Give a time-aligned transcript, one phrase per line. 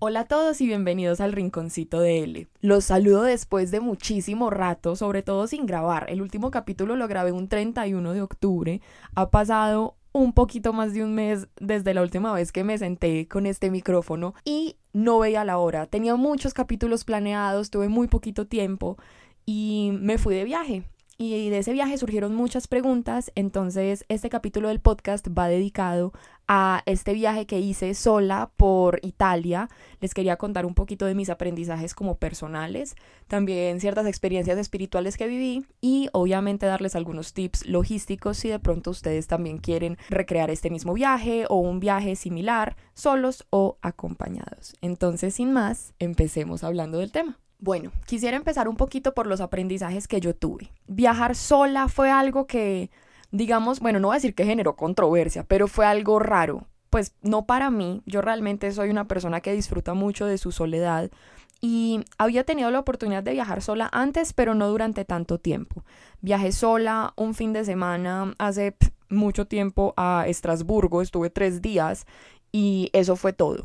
[0.00, 2.46] Hola a todos y bienvenidos al Rinconcito de L.
[2.60, 6.06] Los saludo después de muchísimo rato, sobre todo sin grabar.
[6.08, 8.80] El último capítulo lo grabé un 31 de octubre.
[9.16, 13.26] Ha pasado un poquito más de un mes desde la última vez que me senté
[13.26, 15.86] con este micrófono y no veía la hora.
[15.86, 18.98] Tenía muchos capítulos planeados, tuve muy poquito tiempo
[19.46, 20.84] y me fui de viaje
[21.20, 26.12] y de ese viaje surgieron muchas preguntas, entonces este capítulo del podcast va dedicado
[26.48, 29.68] a este viaje que hice sola por Italia.
[30.00, 32.96] Les quería contar un poquito de mis aprendizajes como personales,
[33.28, 38.90] también ciertas experiencias espirituales que viví y obviamente darles algunos tips logísticos si de pronto
[38.90, 44.74] ustedes también quieren recrear este mismo viaje o un viaje similar, solos o acompañados.
[44.80, 47.38] Entonces, sin más, empecemos hablando del tema.
[47.60, 50.72] Bueno, quisiera empezar un poquito por los aprendizajes que yo tuve.
[50.86, 52.90] Viajar sola fue algo que,
[53.30, 56.66] digamos, bueno, no voy a decir que generó controversia, pero fue algo raro.
[56.90, 61.10] Pues no para mí, yo realmente soy una persona que disfruta mucho de su soledad
[61.60, 65.84] y había tenido la oportunidad de viajar sola antes, pero no durante tanto tiempo.
[66.20, 68.74] Viajé sola un fin de semana hace
[69.10, 72.06] mucho tiempo a Estrasburgo, estuve tres días
[72.52, 73.64] y eso fue todo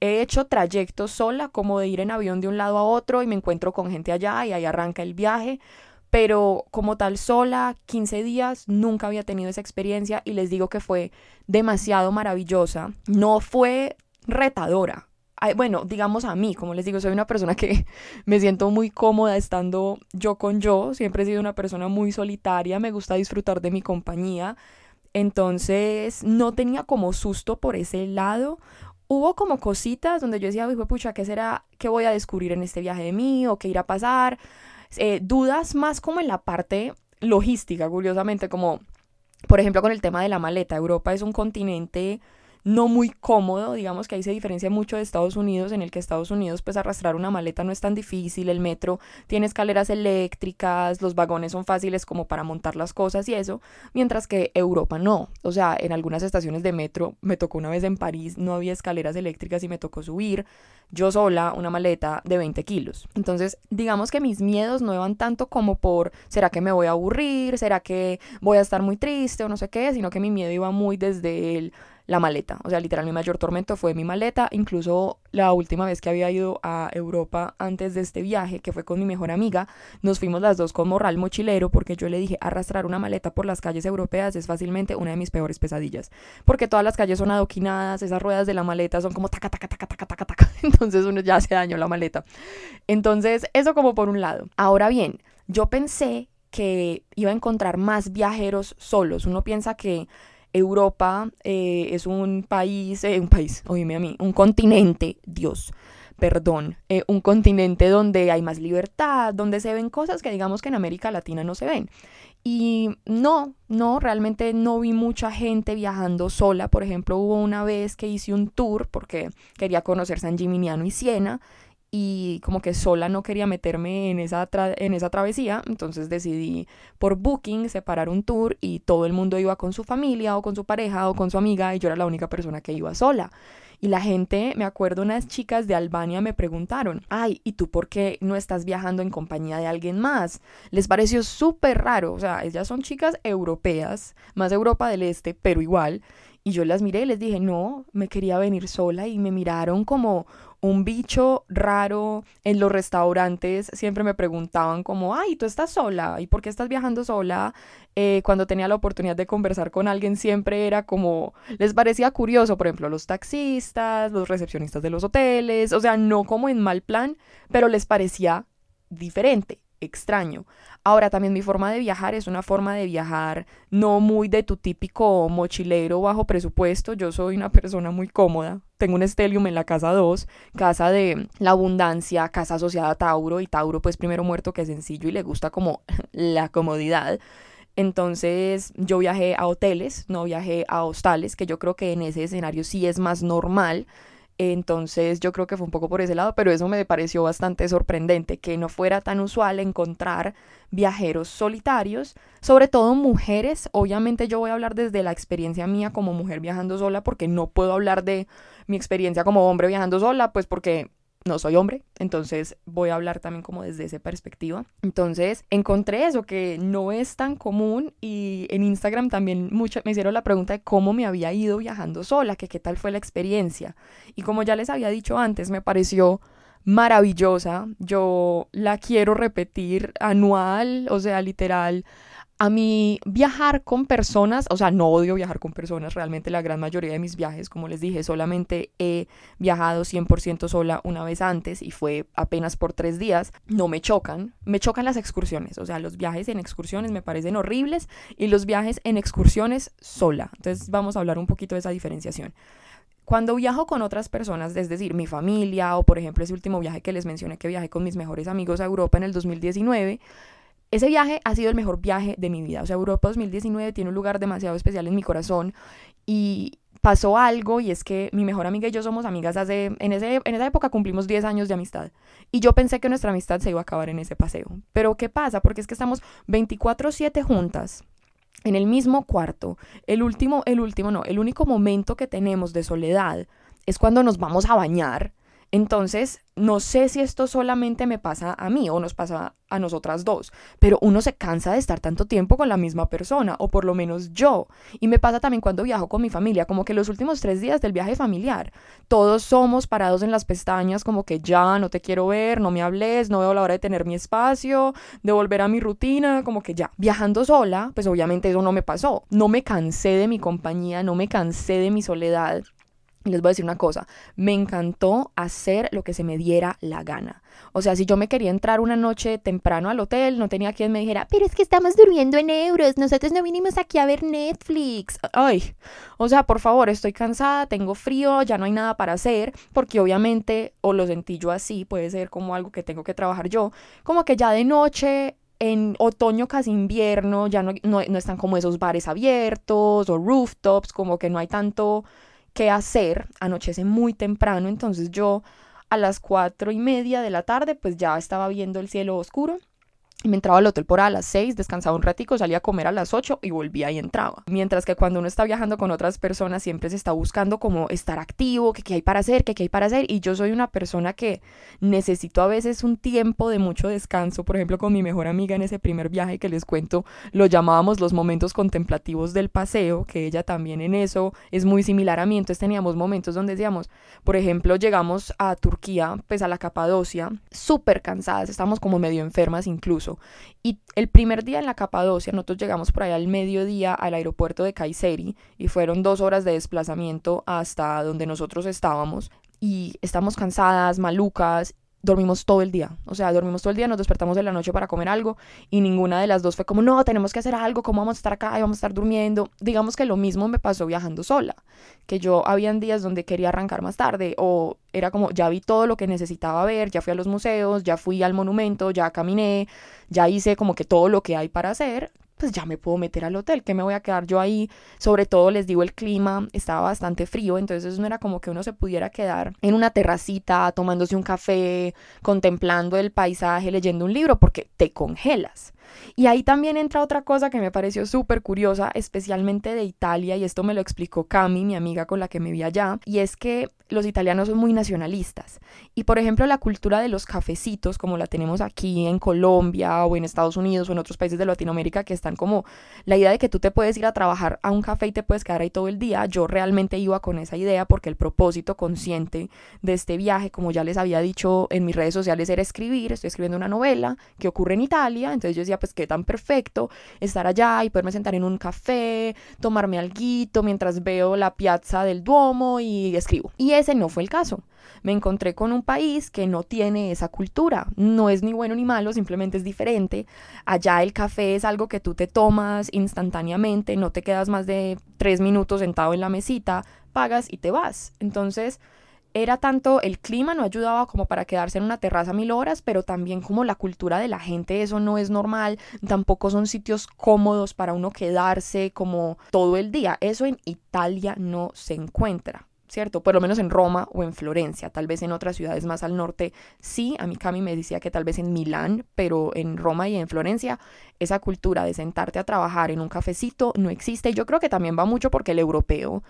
[0.00, 3.26] he hecho trayectos sola, como de ir en avión de un lado a otro y
[3.26, 5.60] me encuentro con gente allá y ahí arranca el viaje,
[6.12, 10.78] pero como tal sola, 15 días, nunca había tenido esa experiencia y les digo que
[10.78, 11.10] fue
[11.46, 12.92] demasiado maravillosa.
[13.06, 13.96] No fue
[14.26, 15.08] retadora.
[15.56, 17.86] Bueno, digamos a mí, como les digo, soy una persona que
[18.26, 22.78] me siento muy cómoda estando yo con yo, siempre he sido una persona muy solitaria,
[22.78, 24.58] me gusta disfrutar de mi compañía,
[25.14, 28.58] entonces no tenía como susto por ese lado
[29.08, 31.66] hubo como cositas donde yo decía, hijo pucha, ¿qué será?
[31.76, 33.46] ¿Qué voy a descubrir en este viaje de mí?
[33.46, 34.38] ¿O qué irá a pasar?
[34.96, 38.80] Eh, dudas más como en la parte logística, curiosamente, como
[39.48, 40.76] por ejemplo con el tema de la maleta.
[40.76, 42.20] Europa es un continente
[42.64, 45.98] no muy cómodo, digamos que ahí se diferencia mucho de Estados Unidos, en el que
[45.98, 51.02] Estados Unidos pues arrastrar una maleta no es tan difícil, el metro tiene escaleras eléctricas,
[51.02, 53.60] los vagones son fáciles como para montar las cosas y eso,
[53.94, 57.84] mientras que Europa no, o sea, en algunas estaciones de metro, me tocó una vez
[57.84, 60.46] en París, no había escaleras eléctricas y me tocó subir
[60.92, 63.08] yo sola una maleta de 20 kilos.
[63.14, 66.90] Entonces, digamos que mis miedos no iban tanto como por, ¿será que me voy a
[66.90, 67.56] aburrir?
[67.58, 69.92] ¿Será que voy a estar muy triste o no sé qué?
[69.94, 71.72] Sino que mi miedo iba muy desde el
[72.06, 72.58] la maleta.
[72.64, 74.48] O sea, literal, mi mayor tormento fue mi maleta.
[74.50, 78.84] Incluso la última vez que había ido a Europa antes de este viaje, que fue
[78.84, 79.68] con mi mejor amiga,
[80.02, 83.46] nos fuimos las dos con morral mochilero porque yo le dije, arrastrar una maleta por
[83.46, 86.10] las calles europeas es fácilmente una de mis peores pesadillas.
[86.44, 89.68] Porque todas las calles son adoquinadas, esas ruedas de la maleta son como taca, taca,
[89.68, 90.50] taca, taca, taca, taca.
[90.62, 92.24] Entonces uno ya se dañó la maleta.
[92.86, 94.48] Entonces, eso como por un lado.
[94.56, 99.24] Ahora bien, yo pensé que iba a encontrar más viajeros solos.
[99.24, 100.06] Uno piensa que
[100.52, 105.72] Europa eh, es un país, eh, un país, oíme a mí, un continente, Dios,
[106.18, 110.68] perdón, eh, un continente donde hay más libertad, donde se ven cosas que digamos que
[110.68, 111.90] en América Latina no se ven.
[112.44, 116.68] Y no, no, realmente no vi mucha gente viajando sola.
[116.68, 120.90] Por ejemplo, hubo una vez que hice un tour porque quería conocer San Gimignano y
[120.90, 121.40] Siena
[121.94, 126.66] y como que sola no quería meterme en esa, en esa travesía, entonces decidí
[126.98, 130.56] por Booking separar un tour y todo el mundo iba con su familia o con
[130.56, 133.30] su pareja o con su amiga y yo era la única persona que iba sola.
[133.78, 137.88] Y la gente, me acuerdo, unas chicas de Albania me preguntaron, ay, ¿y tú por
[137.88, 140.40] qué no estás viajando en compañía de alguien más?
[140.70, 145.60] Les pareció súper raro, o sea, ellas son chicas europeas, más Europa del Este, pero
[145.60, 146.00] igual.
[146.44, 149.84] Y yo las miré y les dije, no, me quería venir sola y me miraron
[149.84, 150.26] como
[150.62, 153.68] un bicho raro en los restaurantes.
[153.74, 156.20] Siempre me preguntaban como, ay, ¿tú estás sola?
[156.20, 157.52] ¿Y por qué estás viajando sola?
[157.96, 162.56] Eh, cuando tenía la oportunidad de conversar con alguien siempre era como, les parecía curioso,
[162.56, 166.80] por ejemplo, los taxistas, los recepcionistas de los hoteles, o sea, no como en mal
[166.80, 167.18] plan,
[167.50, 168.46] pero les parecía
[168.88, 170.46] diferente extraño.
[170.84, 174.56] Ahora también mi forma de viajar es una forma de viajar no muy de tu
[174.56, 176.92] típico mochilero bajo presupuesto.
[176.94, 178.60] Yo soy una persona muy cómoda.
[178.82, 180.26] Tengo un Stelium en la casa 2,
[180.56, 184.66] casa de la abundancia, casa asociada a Tauro y Tauro pues primero muerto que es
[184.66, 187.20] sencillo y le gusta como la comodidad.
[187.76, 192.24] Entonces yo viajé a hoteles, no viajé a hostales, que yo creo que en ese
[192.24, 193.86] escenario sí es más normal
[194.50, 197.68] entonces yo creo que fue un poco por ese lado, pero eso me pareció bastante
[197.68, 200.34] sorprendente, que no fuera tan usual encontrar
[200.70, 203.68] viajeros solitarios, sobre todo mujeres.
[203.72, 207.46] Obviamente yo voy a hablar desde la experiencia mía como mujer viajando sola, porque no
[207.48, 208.26] puedo hablar de
[208.66, 210.90] mi experiencia como hombre viajando sola, pues porque
[211.24, 214.64] no soy hombre, entonces voy a hablar también como desde esa perspectiva.
[214.82, 220.14] Entonces encontré eso que no es tan común y en Instagram también mucho, me hicieron
[220.14, 223.76] la pregunta de cómo me había ido viajando sola, que qué tal fue la experiencia.
[224.14, 226.20] Y como ya les había dicho antes, me pareció
[226.64, 227.66] maravillosa.
[227.78, 231.84] Yo la quiero repetir anual, o sea, literal
[232.42, 236.58] a mí viajar con personas, o sea, no odio viajar con personas, realmente la gran
[236.58, 239.06] mayoría de mis viajes, como les dije, solamente he
[239.38, 244.34] viajado 100% sola una vez antes y fue apenas por tres días, no me chocan,
[244.44, 248.44] me chocan las excursiones, o sea, los viajes en excursiones me parecen horribles y los
[248.44, 250.32] viajes en excursiones sola.
[250.34, 252.34] Entonces vamos a hablar un poquito de esa diferenciación.
[253.04, 256.80] Cuando viajo con otras personas, es decir, mi familia o por ejemplo ese último viaje
[256.80, 260.00] que les mencioné que viajé con mis mejores amigos a Europa en el 2019,
[260.72, 262.62] ese viaje ha sido el mejor viaje de mi vida.
[262.62, 265.52] O sea, Europa 2019 tiene un lugar demasiado especial en mi corazón
[266.06, 269.92] y pasó algo y es que mi mejor amiga y yo somos amigas hace, en,
[269.92, 271.92] ese, en esa época cumplimos 10 años de amistad
[272.32, 274.46] y yo pensé que nuestra amistad se iba a acabar en ese paseo.
[274.72, 275.40] Pero ¿qué pasa?
[275.40, 277.84] Porque es que estamos 24/7 juntas
[278.42, 279.58] en el mismo cuarto.
[279.86, 283.28] El último, el último no, el único momento que tenemos de soledad
[283.66, 285.12] es cuando nos vamos a bañar
[285.54, 290.02] entonces, no sé si esto solamente me pasa a mí o nos pasa a nosotras
[290.02, 293.66] dos, pero uno se cansa de estar tanto tiempo con la misma persona, o por
[293.66, 294.46] lo menos yo.
[294.80, 297.60] Y me pasa también cuando viajo con mi familia, como que los últimos tres días
[297.60, 298.50] del viaje familiar,
[298.88, 302.62] todos somos parados en las pestañas, como que ya no te quiero ver, no me
[302.62, 306.42] hables, no veo la hora de tener mi espacio, de volver a mi rutina, como
[306.42, 306.70] que ya.
[306.78, 309.04] Viajando sola, pues obviamente eso no me pasó.
[309.10, 312.42] No me cansé de mi compañía, no me cansé de mi soledad.
[313.04, 316.82] Les voy a decir una cosa, me encantó hacer lo que se me diera la
[316.82, 317.22] gana.
[317.52, 320.72] O sea, si yo me quería entrar una noche temprano al hotel, no tenía quien
[320.72, 324.02] me dijera, pero es que estamos durmiendo en euros, nosotros no vinimos aquí a ver
[324.02, 324.98] Netflix.
[325.12, 325.54] Ay,
[325.96, 329.80] o sea, por favor, estoy cansada, tengo frío, ya no hay nada para hacer, porque
[329.80, 333.52] obviamente, o lo sentí yo así, puede ser como algo que tengo que trabajar yo,
[333.82, 338.36] como que ya de noche en otoño casi invierno ya no, no, no, están como
[338.36, 341.84] esos bares abiertos o rooftops, como que no hay tanto
[342.34, 345.22] qué hacer, anochece muy temprano, entonces yo
[345.70, 349.38] a las cuatro y media de la tarde pues ya estaba viendo el cielo oscuro
[350.08, 352.72] me entraba al hotel por a las 6, descansaba un ratico, salía a comer a
[352.72, 354.24] las 8 y volvía y entraba.
[354.26, 357.98] Mientras que cuando uno está viajando con otras personas siempre se está buscando como estar
[357.98, 359.86] activo, que qué hay para hacer, que qué hay para hacer.
[359.88, 361.20] Y yo soy una persona que
[361.60, 364.24] necesito a veces un tiempo de mucho descanso.
[364.24, 367.80] Por ejemplo, con mi mejor amiga en ese primer viaje que les cuento, lo llamábamos
[367.80, 372.18] los momentos contemplativos del paseo, que ella también en eso es muy similar a mí.
[372.18, 373.70] Entonces teníamos momentos donde decíamos,
[374.04, 379.46] por ejemplo, llegamos a Turquía, pues a la Capadocia, súper cansadas, estábamos como medio enfermas
[379.46, 379.91] incluso
[380.42, 384.44] y el primer día en la Capadocia, nosotros llegamos por ahí al mediodía al aeropuerto
[384.44, 389.10] de Kayseri y fueron dos horas de desplazamiento hasta donde nosotros estábamos.
[389.40, 392.70] Y estamos cansadas, malucas, dormimos todo el día.
[392.86, 395.16] O sea, dormimos todo el día, nos despertamos de la noche para comer algo
[395.50, 397.98] y ninguna de las dos fue como, no, tenemos que hacer algo, ¿cómo vamos a
[397.98, 399.30] estar acá y vamos a estar durmiendo?
[399.40, 401.34] Digamos que lo mismo me pasó viajando sola,
[401.86, 405.66] que yo habían días donde quería arrancar más tarde o era como, ya vi todo
[405.66, 409.48] lo que necesitaba ver, ya fui a los museos, ya fui al monumento, ya caminé,
[409.88, 411.90] ya hice como que todo lo que hay para hacer,
[412.22, 414.48] pues ya me puedo meter al hotel, que me voy a quedar yo ahí.
[414.78, 418.44] Sobre todo les digo, el clima estaba bastante frío, entonces no era como que uno
[418.44, 424.20] se pudiera quedar en una terracita tomándose un café, contemplando el paisaje, leyendo un libro,
[424.20, 425.52] porque te congelas.
[425.96, 430.24] Y ahí también entra otra cosa que me pareció súper curiosa, especialmente de Italia, y
[430.24, 433.16] esto me lo explicó Cami, mi amiga con la que me vi allá, y es
[433.16, 435.40] que los italianos son muy nacionalistas.
[435.74, 439.96] Y por ejemplo, la cultura de los cafecitos, como la tenemos aquí en Colombia o
[439.96, 442.44] en Estados Unidos o en otros países de Latinoamérica, que están como
[442.84, 445.02] la idea de que tú te puedes ir a trabajar a un café y te
[445.02, 446.06] puedes quedar ahí todo el día.
[446.06, 449.30] Yo realmente iba con esa idea porque el propósito consciente
[449.62, 452.92] de este viaje, como ya les había dicho en mis redes sociales, era escribir.
[452.92, 455.12] Estoy escribiendo una novela que ocurre en Italia.
[455.12, 459.14] Entonces yo decía, pues qué tan perfecto estar allá y poderme sentar en un café,
[459.38, 463.30] tomarme alguito mientras veo la piazza del Duomo y escribo.
[463.36, 464.42] Y ese no fue el caso.
[464.82, 467.68] Me encontré con un país que no tiene esa cultura.
[467.76, 470.04] No es ni bueno ni malo, simplemente es diferente.
[470.46, 474.78] Allá el café es algo que tú te tomas instantáneamente, no te quedas más de
[474.96, 477.92] tres minutos sentado en la mesita, pagas y te vas.
[478.00, 478.58] Entonces,
[479.14, 482.82] era tanto el clima no ayudaba como para quedarse en una terraza mil horas, pero
[482.82, 487.54] también como la cultura de la gente, eso no es normal, tampoco son sitios cómodos
[487.54, 492.46] para uno quedarse como todo el día, eso en Italia no se encuentra.
[492.72, 493.02] ¿cierto?
[493.02, 495.94] Por lo menos en Roma o en Florencia, tal vez en otras ciudades más al
[495.94, 499.90] norte, sí, a mí Cami me decía que tal vez en Milán, pero en Roma
[499.90, 500.58] y en Florencia
[500.98, 504.14] esa cultura de sentarte a trabajar en un cafecito no existe.
[504.14, 506.02] Yo creo que también va mucho porque el europeo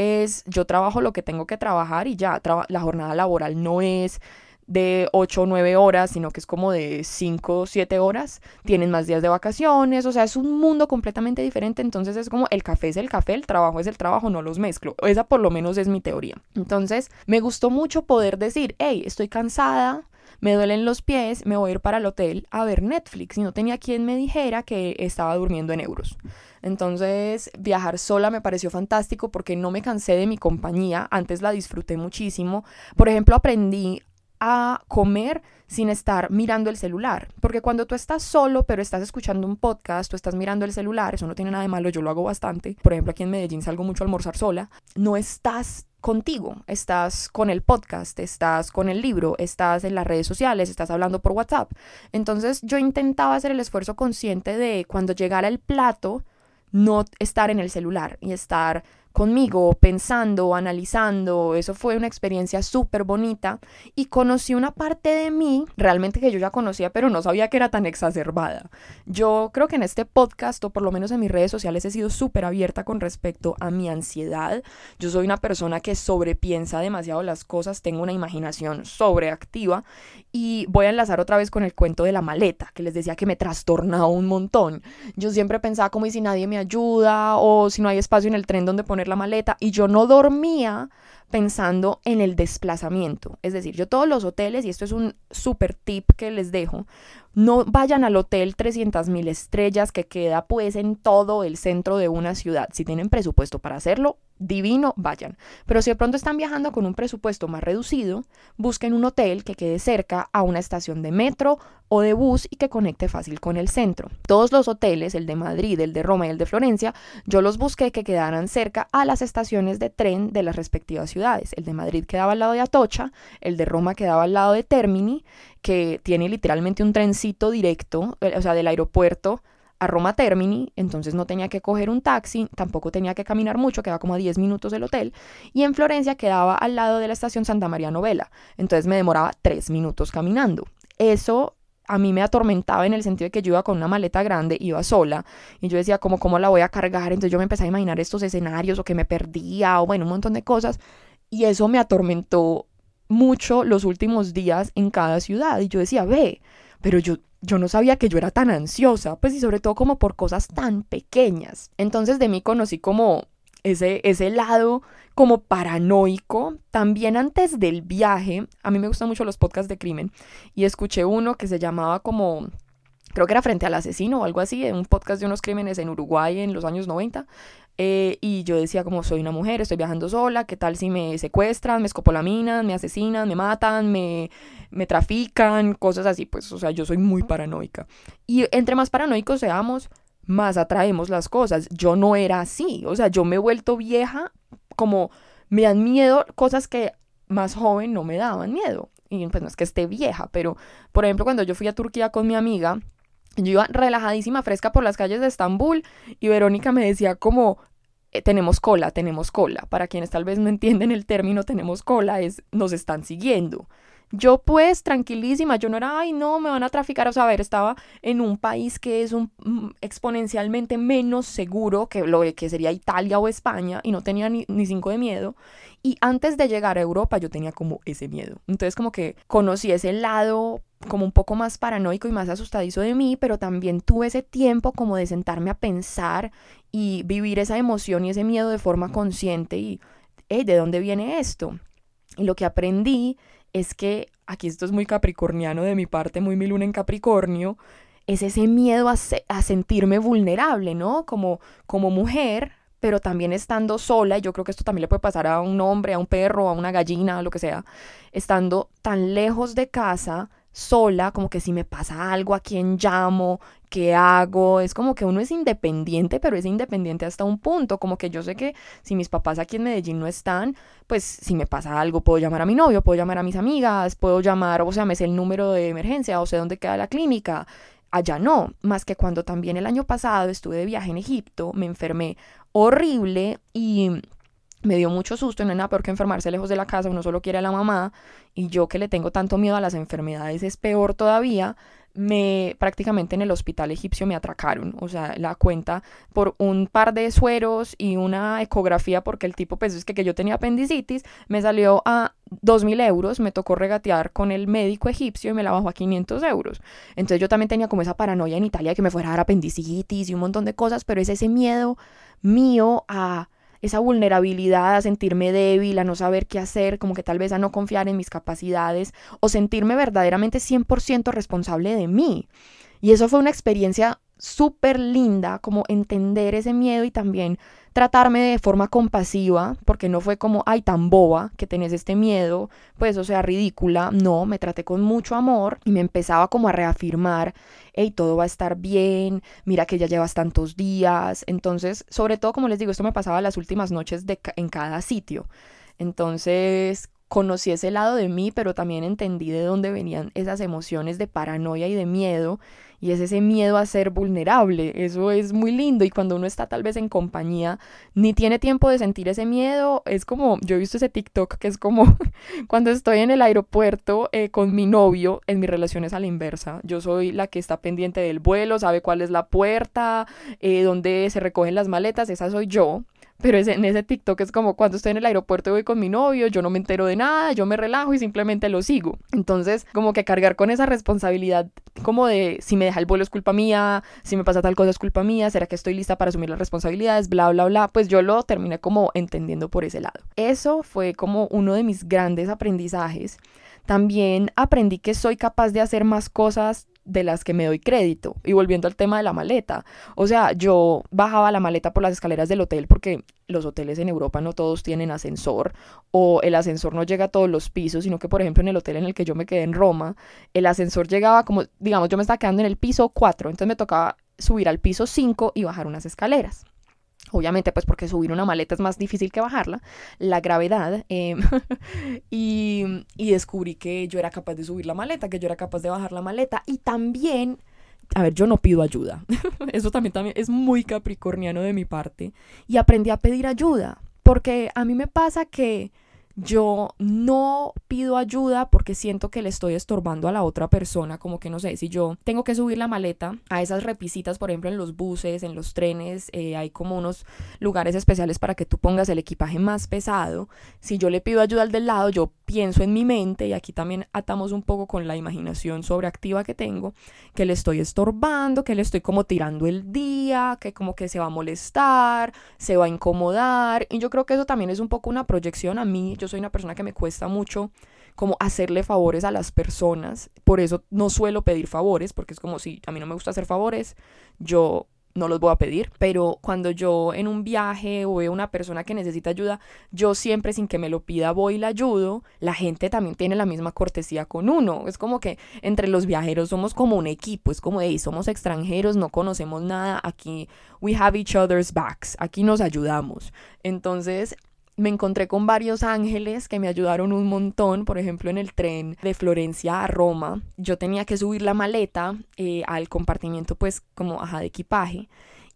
[0.00, 4.20] es yo trabajo lo que tengo que trabajar y ya, la jornada laboral no es
[4.66, 8.40] de 8 o 9 horas, sino que es como de 5 o 7 horas.
[8.64, 11.82] Tienen más días de vacaciones, o sea, es un mundo completamente diferente.
[11.82, 14.58] Entonces es como el café es el café, el trabajo es el trabajo, no los
[14.58, 14.94] mezclo.
[15.02, 16.36] Esa por lo menos es mi teoría.
[16.54, 20.04] Entonces me gustó mucho poder decir, hey, estoy cansada,
[20.40, 23.42] me duelen los pies, me voy a ir para el hotel a ver Netflix y
[23.42, 26.18] no tenía quien me dijera que estaba durmiendo en euros.
[26.62, 31.52] Entonces, viajar sola me pareció fantástico porque no me cansé de mi compañía, antes la
[31.52, 32.64] disfruté muchísimo.
[32.96, 34.02] Por ejemplo, aprendí
[34.40, 37.28] a comer sin estar mirando el celular.
[37.40, 41.14] Porque cuando tú estás solo, pero estás escuchando un podcast, tú estás mirando el celular,
[41.14, 42.76] eso no tiene nada de malo, yo lo hago bastante.
[42.82, 44.70] Por ejemplo, aquí en Medellín salgo mucho a almorzar sola.
[44.96, 50.26] No estás contigo, estás con el podcast, estás con el libro, estás en las redes
[50.26, 51.70] sociales, estás hablando por WhatsApp.
[52.12, 56.24] Entonces yo intentaba hacer el esfuerzo consciente de cuando llegara el plato,
[56.72, 61.54] no estar en el celular y estar conmigo, pensando, analizando.
[61.54, 63.58] Eso fue una experiencia súper bonita
[63.94, 67.56] y conocí una parte de mí realmente que yo ya conocía, pero no sabía que
[67.56, 68.70] era tan exacerbada.
[69.06, 71.90] Yo creo que en este podcast, o por lo menos en mis redes sociales, he
[71.90, 74.62] sido súper abierta con respecto a mi ansiedad.
[74.98, 79.84] Yo soy una persona que sobrepiensa demasiado las cosas, tengo una imaginación sobreactiva
[80.32, 83.16] y voy a enlazar otra vez con el cuento de la maleta, que les decía
[83.16, 84.82] que me trastornaba un montón.
[85.16, 88.34] Yo siempre pensaba como y si nadie me ayuda o si no hay espacio en
[88.34, 90.90] el tren donde poner la maleta y yo no dormía
[91.30, 93.38] pensando en el desplazamiento.
[93.42, 96.86] Es decir, yo todos los hoteles, y esto es un super tip que les dejo,
[97.34, 102.34] no vayan al hotel 300.000 estrellas que queda pues en todo el centro de una
[102.34, 102.68] ciudad.
[102.72, 105.36] Si tienen presupuesto para hacerlo, divino, vayan.
[105.66, 108.24] Pero si de pronto están viajando con un presupuesto más reducido,
[108.56, 111.58] busquen un hotel que quede cerca a una estación de metro
[111.88, 114.08] o de bus y que conecte fácil con el centro.
[114.26, 116.94] Todos los hoteles, el de Madrid, el de Roma y el de Florencia,
[117.26, 121.52] yo los busqué que quedaran cerca a las estaciones de tren de las respectivas ciudades.
[121.56, 124.62] El de Madrid quedaba al lado de Atocha, el de Roma quedaba al lado de
[124.62, 125.24] Termini,
[125.62, 129.42] que tiene literalmente un trencito directo, eh, o sea, del aeropuerto
[129.78, 133.82] a Roma Termini, entonces no tenía que coger un taxi, tampoco tenía que caminar mucho,
[133.82, 135.14] quedaba como a 10 minutos del hotel,
[135.54, 139.32] y en Florencia quedaba al lado de la estación Santa María Novela, entonces me demoraba
[139.40, 140.64] 3 minutos caminando.
[140.98, 141.56] Eso
[141.88, 144.58] a mí me atormentaba en el sentido de que yo iba con una maleta grande,
[144.60, 145.24] iba sola,
[145.60, 147.12] y yo decía, ¿cómo, cómo la voy a cargar?
[147.12, 150.10] Entonces yo me empecé a imaginar estos escenarios, o que me perdía, o bueno, un
[150.10, 150.78] montón de cosas,
[151.30, 152.66] y eso me atormentó
[153.10, 156.40] mucho los últimos días en cada ciudad, y yo decía, ve,
[156.80, 159.98] pero yo yo no sabía que yo era tan ansiosa, pues y sobre todo como
[159.98, 161.70] por cosas tan pequeñas.
[161.78, 163.24] Entonces de mí conocí como
[163.62, 164.82] ese, ese lado
[165.14, 166.56] como paranoico.
[166.70, 170.12] También antes del viaje, a mí me gustan mucho los podcasts de crimen
[170.54, 172.48] y escuché uno que se llamaba como
[173.12, 175.88] creo que era frente al asesino o algo así, un podcast de unos crímenes en
[175.88, 177.26] Uruguay en los años 90.
[177.78, 181.16] Eh, y yo decía como soy una mujer, estoy viajando sola, ¿qué tal si me
[181.16, 184.30] secuestran, me escopolaminan, me asesinan, me matan, me,
[184.70, 186.26] me trafican, cosas así?
[186.26, 187.86] Pues, o sea, yo soy muy paranoica.
[188.26, 189.88] Y entre más paranoicos seamos,
[190.26, 191.68] más atraemos las cosas.
[191.70, 194.32] Yo no era así, o sea, yo me he vuelto vieja
[194.76, 195.10] como
[195.48, 196.92] me dan miedo cosas que
[197.28, 198.90] más joven no me daban miedo.
[199.08, 200.56] Y pues no es que esté vieja, pero
[200.92, 202.78] por ejemplo cuando yo fui a Turquía con mi amiga,
[203.36, 205.84] yo iba relajadísima, fresca por las calles de Estambul
[206.18, 207.58] y Verónica me decía como,
[208.12, 209.66] eh, tenemos cola, tenemos cola.
[209.68, 213.68] Para quienes tal vez no entienden el término tenemos cola, es nos están siguiendo.
[214.12, 217.26] Yo pues tranquilísima, yo no era, ay no, me van a traficar, o sea, a
[217.28, 222.50] ver, estaba en un país que es un, mm, exponencialmente menos seguro que lo que
[222.50, 225.36] sería Italia o España y no tenía ni, ni cinco de miedo.
[225.84, 228.38] Y antes de llegar a Europa yo tenía como ese miedo.
[228.48, 232.94] Entonces como que conocí ese lado como un poco más paranoico y más asustadizo de
[232.94, 236.32] mí, pero también tuve ese tiempo como de sentarme a pensar
[236.72, 239.80] y vivir esa emoción y ese miedo de forma consciente y,
[240.28, 241.58] ¿de dónde viene esto?
[242.16, 243.18] Y lo que aprendí
[243.52, 247.58] es que, aquí esto es muy capricorniano de mi parte, muy mi luna en Capricornio,
[248.06, 251.04] es ese miedo a, sentirme vulnerable, ¿no?
[251.04, 255.00] Como, como mujer, pero también estando sola, y yo creo que esto también le puede
[255.00, 257.64] pasar a un hombre, a un perro, a una gallina, lo que sea,
[258.12, 263.40] estando tan lejos de casa, sola, como que si me pasa algo, a quién llamo,
[263.68, 267.96] qué hago, es como que uno es independiente, pero es independiente hasta un punto, como
[267.96, 271.46] que yo sé que si mis papás aquí en Medellín no están, pues si me
[271.46, 274.72] pasa algo, puedo llamar a mi novio, puedo llamar a mis amigas, puedo llamar, o
[274.72, 277.46] sea, me sé el número de emergencia, o sé dónde queda la clínica.
[277.92, 281.66] Allá no, más que cuando también el año pasado estuve de viaje en Egipto, me
[281.66, 282.16] enfermé
[282.52, 283.90] horrible y
[284.62, 287.02] me dio mucho susto, no hay nada peor que enfermarse lejos de la casa, uno
[287.02, 287.92] solo quiere a la mamá
[288.34, 291.56] y yo que le tengo tanto miedo a las enfermedades es peor todavía,
[291.94, 296.94] me prácticamente en el hospital egipcio me atracaron, o sea, la cuenta por un par
[296.94, 301.02] de sueros y una ecografía porque el tipo pues es que, que yo tenía apendicitis,
[301.28, 305.42] me salió a dos mil euros, me tocó regatear con el médico egipcio y me
[305.42, 306.62] la bajó a 500 euros.
[306.94, 309.20] Entonces yo también tenía como esa paranoia en Italia de que me fuera a dar
[309.20, 311.76] apendicitis y un montón de cosas, pero es ese miedo
[312.22, 313.28] mío a
[313.62, 317.38] esa vulnerabilidad, a sentirme débil, a no saber qué hacer, como que tal vez a
[317.38, 322.28] no confiar en mis capacidades o sentirme verdaderamente 100% responsable de mí.
[322.80, 327.38] Y eso fue una experiencia súper linda, como entender ese miedo y también
[327.72, 332.50] tratarme de forma compasiva, porque no fue como, ay, tan boba que tenés este miedo,
[332.78, 336.52] pues o sea, ridícula, no, me traté con mucho amor y me empezaba como a
[336.52, 337.34] reafirmar,
[337.72, 342.32] hey, todo va a estar bien, mira que ya llevas tantos días, entonces, sobre todo,
[342.32, 345.28] como les digo, esto me pasaba las últimas noches de en cada sitio,
[345.78, 351.08] entonces conocí ese lado de mí, pero también entendí de dónde venían esas emociones de
[351.08, 352.38] paranoia y de miedo
[352.80, 354.72] y es ese miedo a ser vulnerable.
[354.74, 357.58] Eso es muy lindo y cuando uno está tal vez en compañía
[357.94, 361.48] ni tiene tiempo de sentir ese miedo, es como, yo he visto ese TikTok que
[361.48, 361.96] es como
[362.48, 366.60] cuando estoy en el aeropuerto eh, con mi novio, en mis relaciones a la inversa.
[366.62, 370.06] Yo soy la que está pendiente del vuelo, sabe cuál es la puerta,
[370.40, 372.82] eh, dónde se recogen las maletas, esa soy yo.
[373.22, 375.88] Pero en ese TikTok es como cuando estoy en el aeropuerto y voy con mi
[375.88, 378.98] novio, yo no me entero de nada, yo me relajo y simplemente lo sigo.
[379.12, 381.48] Entonces, como que cargar con esa responsabilidad,
[381.82, 384.70] como de si me deja el vuelo es culpa mía, si me pasa tal cosa
[384.70, 387.88] es culpa mía, será que estoy lista para asumir las responsabilidades, bla, bla, bla, pues
[387.88, 390.00] yo lo terminé como entendiendo por ese lado.
[390.16, 393.18] Eso fue como uno de mis grandes aprendizajes.
[393.66, 398.16] También aprendí que soy capaz de hacer más cosas de las que me doy crédito.
[398.24, 401.92] Y volviendo al tema de la maleta, o sea, yo bajaba la maleta por las
[401.92, 405.52] escaleras del hotel porque los hoteles en Europa no todos tienen ascensor
[405.92, 408.56] o el ascensor no llega a todos los pisos, sino que por ejemplo en el
[408.56, 409.96] hotel en el que yo me quedé en Roma,
[410.34, 413.56] el ascensor llegaba como, digamos, yo me estaba quedando en el piso 4, entonces me
[413.56, 416.44] tocaba subir al piso 5 y bajar unas escaleras.
[417.12, 419.62] Obviamente, pues porque subir una maleta es más difícil que bajarla,
[419.98, 421.20] la gravedad, em,
[422.10, 425.60] y, y descubrí que yo era capaz de subir la maleta, que yo era capaz
[425.60, 427.38] de bajar la maleta, y también
[427.94, 429.04] a ver, yo no pido ayuda.
[429.52, 432.12] Eso también, también es muy capricorniano de mi parte.
[432.46, 433.80] Y aprendí a pedir ayuda.
[434.02, 435.72] Porque a mí me pasa que
[436.22, 441.18] yo no pido ayuda porque siento que le estoy estorbando a la otra persona, como
[441.18, 444.50] que no sé, si yo tengo que subir la maleta a esas repisitas, por ejemplo,
[444.50, 447.06] en los buses, en los trenes, eh, hay como unos
[447.38, 450.28] lugares especiales para que tú pongas el equipaje más pesado.
[450.60, 453.52] Si yo le pido ayuda al del lado, yo pienso en mi mente, y aquí
[453.52, 456.74] también atamos un poco con la imaginación sobreactiva que tengo,
[457.14, 460.98] que le estoy estorbando, que le estoy como tirando el día, que como que se
[460.98, 464.68] va a molestar, se va a incomodar, y yo creo que eso también es un
[464.68, 467.50] poco una proyección a mí, yo soy una persona que me cuesta mucho
[467.94, 470.10] como hacerle favores a las personas.
[470.24, 473.10] Por eso no suelo pedir favores, porque es como si a mí no me gusta
[473.10, 473.76] hacer favores,
[474.18, 478.30] yo no los voy a pedir, pero cuando yo en un viaje o veo una
[478.30, 482.02] persona que necesita ayuda, yo siempre sin que me lo pida voy y la ayudo,
[482.18, 486.30] la gente también tiene la misma cortesía con uno, es como que entre los viajeros
[486.30, 490.28] somos como un equipo, es como, hey, somos extranjeros, no conocemos nada, aquí
[490.60, 494.16] we have each other's backs, aquí nos ayudamos, entonces
[494.56, 498.76] me encontré con varios ángeles que me ayudaron un montón, por ejemplo en el tren
[498.82, 504.02] de Florencia a Roma, yo tenía que subir la maleta eh, al compartimiento pues como
[504.02, 504.88] ajá de equipaje.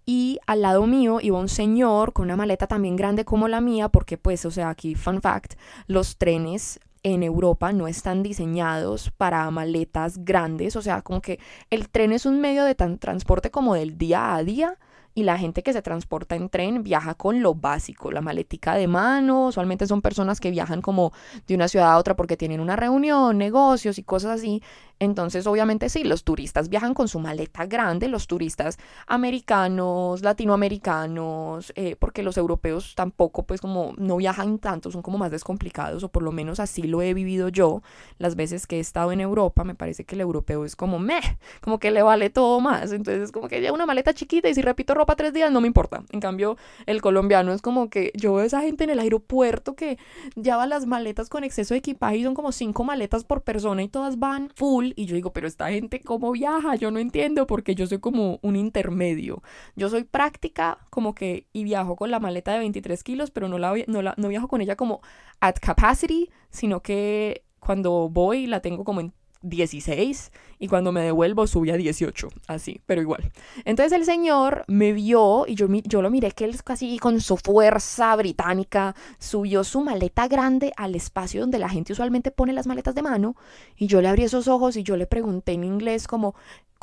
[0.06, 3.88] Y al lado mío iba un señor con una maleta también grande como la mía
[3.88, 5.54] porque pues o sea aquí fun fact,
[5.86, 11.38] los trenes en Europa no están diseñados para maletas grandes, o sea, como que
[11.70, 14.78] el tren es un medio de transporte como del día a día,
[15.14, 18.88] y la gente que se transporta en tren viaja con lo básico, la maletica de
[18.88, 21.12] mano, usualmente son personas que viajan como
[21.46, 24.62] de una ciudad a otra porque tienen una reunión, negocios y cosas así,
[25.00, 31.96] entonces, obviamente sí, los turistas viajan con su maleta grande, los turistas americanos, latinoamericanos, eh,
[31.98, 36.22] porque los europeos tampoco, pues como no viajan tanto, son como más descomplicados, o por
[36.22, 37.82] lo menos así lo he vivido yo
[38.18, 41.38] las veces que he estado en Europa, me parece que el europeo es como meh,
[41.60, 44.54] como que le vale todo más, entonces es como que lleva una maleta chiquita y
[44.54, 48.10] si repito ropa tres días no me importa, en cambio el colombiano es como que
[48.14, 49.98] yo veo esa gente en el aeropuerto que
[50.34, 53.88] lleva las maletas con exceso de equipaje y son como cinco maletas por persona y
[53.88, 54.92] todas van full.
[54.96, 58.38] Y yo digo, pero esta gente cómo viaja, yo no entiendo porque yo soy como
[58.40, 59.42] un intermedio.
[59.76, 63.58] Yo soy práctica como que y viajo con la maleta de 23 kilos, pero no,
[63.58, 65.02] la, no, la, no viajo con ella como
[65.40, 69.12] at capacity, sino que cuando voy la tengo como en
[69.44, 73.30] 16 y cuando me devuelvo subí a 18, así, pero igual.
[73.64, 77.36] Entonces el señor me vio y yo, yo lo miré que él casi con su
[77.36, 82.94] fuerza británica subió su maleta grande al espacio donde la gente usualmente pone las maletas
[82.94, 83.36] de mano
[83.76, 86.34] y yo le abrí esos ojos y yo le pregunté en inglés como,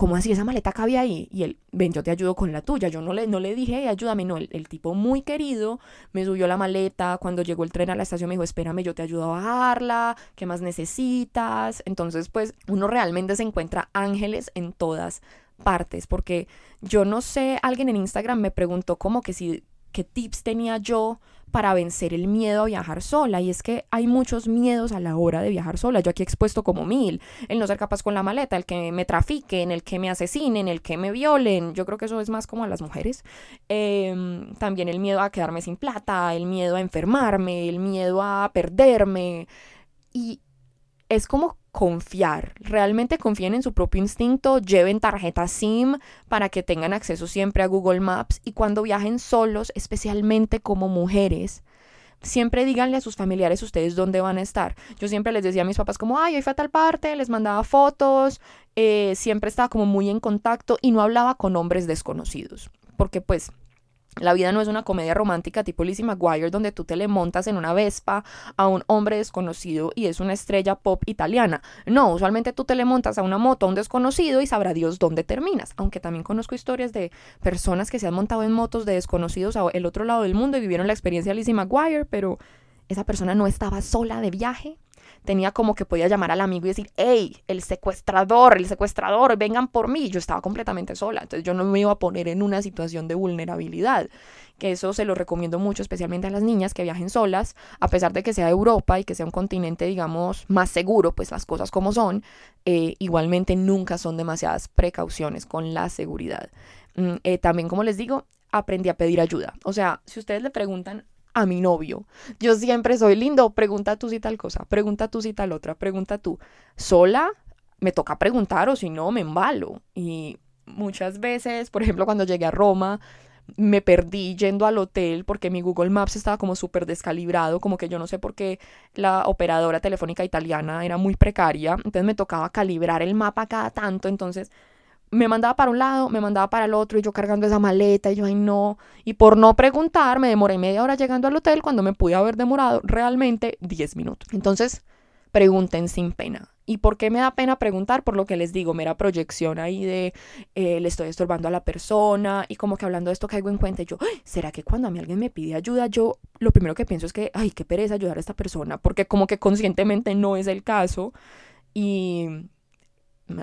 [0.01, 1.29] ¿cómo así esa maleta cabía ahí?
[1.31, 2.87] Y él, ven, yo te ayudo con la tuya.
[2.87, 4.37] Yo no le, no le dije, ayúdame, no.
[4.37, 5.79] El, tipo muy querido
[6.11, 7.19] me subió la maleta.
[7.21, 10.17] Cuando llegó el tren a la estación me dijo, espérame, yo te ayudo a bajarla.
[10.33, 11.83] ¿Qué más necesitas?
[11.85, 15.21] Entonces, pues, uno realmente se encuentra ángeles en todas
[15.63, 16.07] partes.
[16.07, 16.47] Porque
[16.81, 21.19] yo no sé, alguien en Instagram me preguntó como que si, qué tips tenía yo
[21.51, 23.41] para vencer el miedo a viajar sola.
[23.41, 25.99] Y es que hay muchos miedos a la hora de viajar sola.
[25.99, 27.21] Yo aquí he expuesto como mil.
[27.47, 30.67] El no ser capaz con la maleta, el que me trafiquen, el que me asesinen,
[30.67, 31.73] el que me violen.
[31.73, 33.23] Yo creo que eso es más como a las mujeres.
[33.69, 38.51] Em, también el miedo a quedarme sin plata, el miedo a enfermarme, el miedo a
[38.53, 39.47] perderme.
[40.13, 40.41] Y
[41.09, 42.53] es como confiar.
[42.59, 47.67] Realmente confíen en su propio instinto, lleven tarjeta SIM para que tengan acceso siempre a
[47.67, 51.63] Google Maps y cuando viajen solos, especialmente como mujeres,
[52.21, 54.75] siempre díganle a sus familiares ustedes dónde van a estar.
[54.99, 57.29] Yo siempre les decía a mis papás como, ay, hoy fue a tal parte, les
[57.29, 58.41] mandaba fotos,
[58.75, 63.51] eh, siempre estaba como muy en contacto y no hablaba con hombres desconocidos, porque pues
[64.19, 67.47] la vida no es una comedia romántica tipo Lizzie McGuire donde tú te le montas
[67.47, 68.25] en una Vespa
[68.57, 71.61] a un hombre desconocido y es una estrella pop italiana.
[71.85, 74.99] No, usualmente tú te le montas a una moto a un desconocido y sabrá Dios
[74.99, 75.73] dónde terminas.
[75.77, 77.09] Aunque también conozco historias de
[77.41, 80.61] personas que se han montado en motos de desconocidos al otro lado del mundo y
[80.61, 82.37] vivieron la experiencia de Lizzie McGuire, pero
[82.89, 84.77] esa persona no estaba sola de viaje
[85.25, 89.67] tenía como que podía llamar al amigo y decir, hey, el secuestrador, el secuestrador, vengan
[89.67, 90.09] por mí.
[90.09, 93.15] Yo estaba completamente sola, entonces yo no me iba a poner en una situación de
[93.15, 94.09] vulnerabilidad,
[94.57, 98.13] que eso se lo recomiendo mucho, especialmente a las niñas que viajen solas, a pesar
[98.13, 101.71] de que sea Europa y que sea un continente, digamos, más seguro, pues las cosas
[101.71, 102.23] como son,
[102.65, 106.49] eh, igualmente nunca son demasiadas precauciones con la seguridad.
[106.95, 109.53] Mm, eh, también, como les digo, aprendí a pedir ayuda.
[109.63, 112.05] O sea, si ustedes le preguntan a mi novio.
[112.39, 116.17] Yo siempre soy lindo, pregunta tú si tal cosa, pregunta tú si tal otra, pregunta
[116.17, 116.39] tú.
[116.75, 117.29] Sola
[117.79, 119.81] me toca preguntar o si no me embalo.
[119.95, 122.99] Y muchas veces, por ejemplo, cuando llegué a Roma,
[123.57, 127.89] me perdí yendo al hotel porque mi Google Maps estaba como súper descalibrado, como que
[127.89, 128.59] yo no sé por qué
[128.93, 134.07] la operadora telefónica italiana era muy precaria, entonces me tocaba calibrar el mapa cada tanto,
[134.07, 134.51] entonces
[135.11, 138.11] me mandaba para un lado, me mandaba para el otro y yo cargando esa maleta
[138.11, 138.77] y yo, ay no.
[139.03, 142.37] Y por no preguntar, me demoré media hora llegando al hotel cuando me pude haber
[142.37, 144.29] demorado realmente 10 minutos.
[144.31, 144.83] Entonces,
[145.31, 146.49] pregunten sin pena.
[146.65, 148.03] ¿Y por qué me da pena preguntar?
[148.03, 150.13] Por lo que les digo, mera proyección ahí de
[150.55, 153.57] eh, le estoy estorbando a la persona y como que hablando de esto caigo en
[153.57, 156.75] cuenta y yo, ¿será que cuando a mí alguien me pide ayuda, yo lo primero
[156.75, 158.77] que pienso es que, ay, qué pereza ayudar a esta persona?
[158.77, 161.13] Porque como que conscientemente no es el caso
[161.73, 162.27] y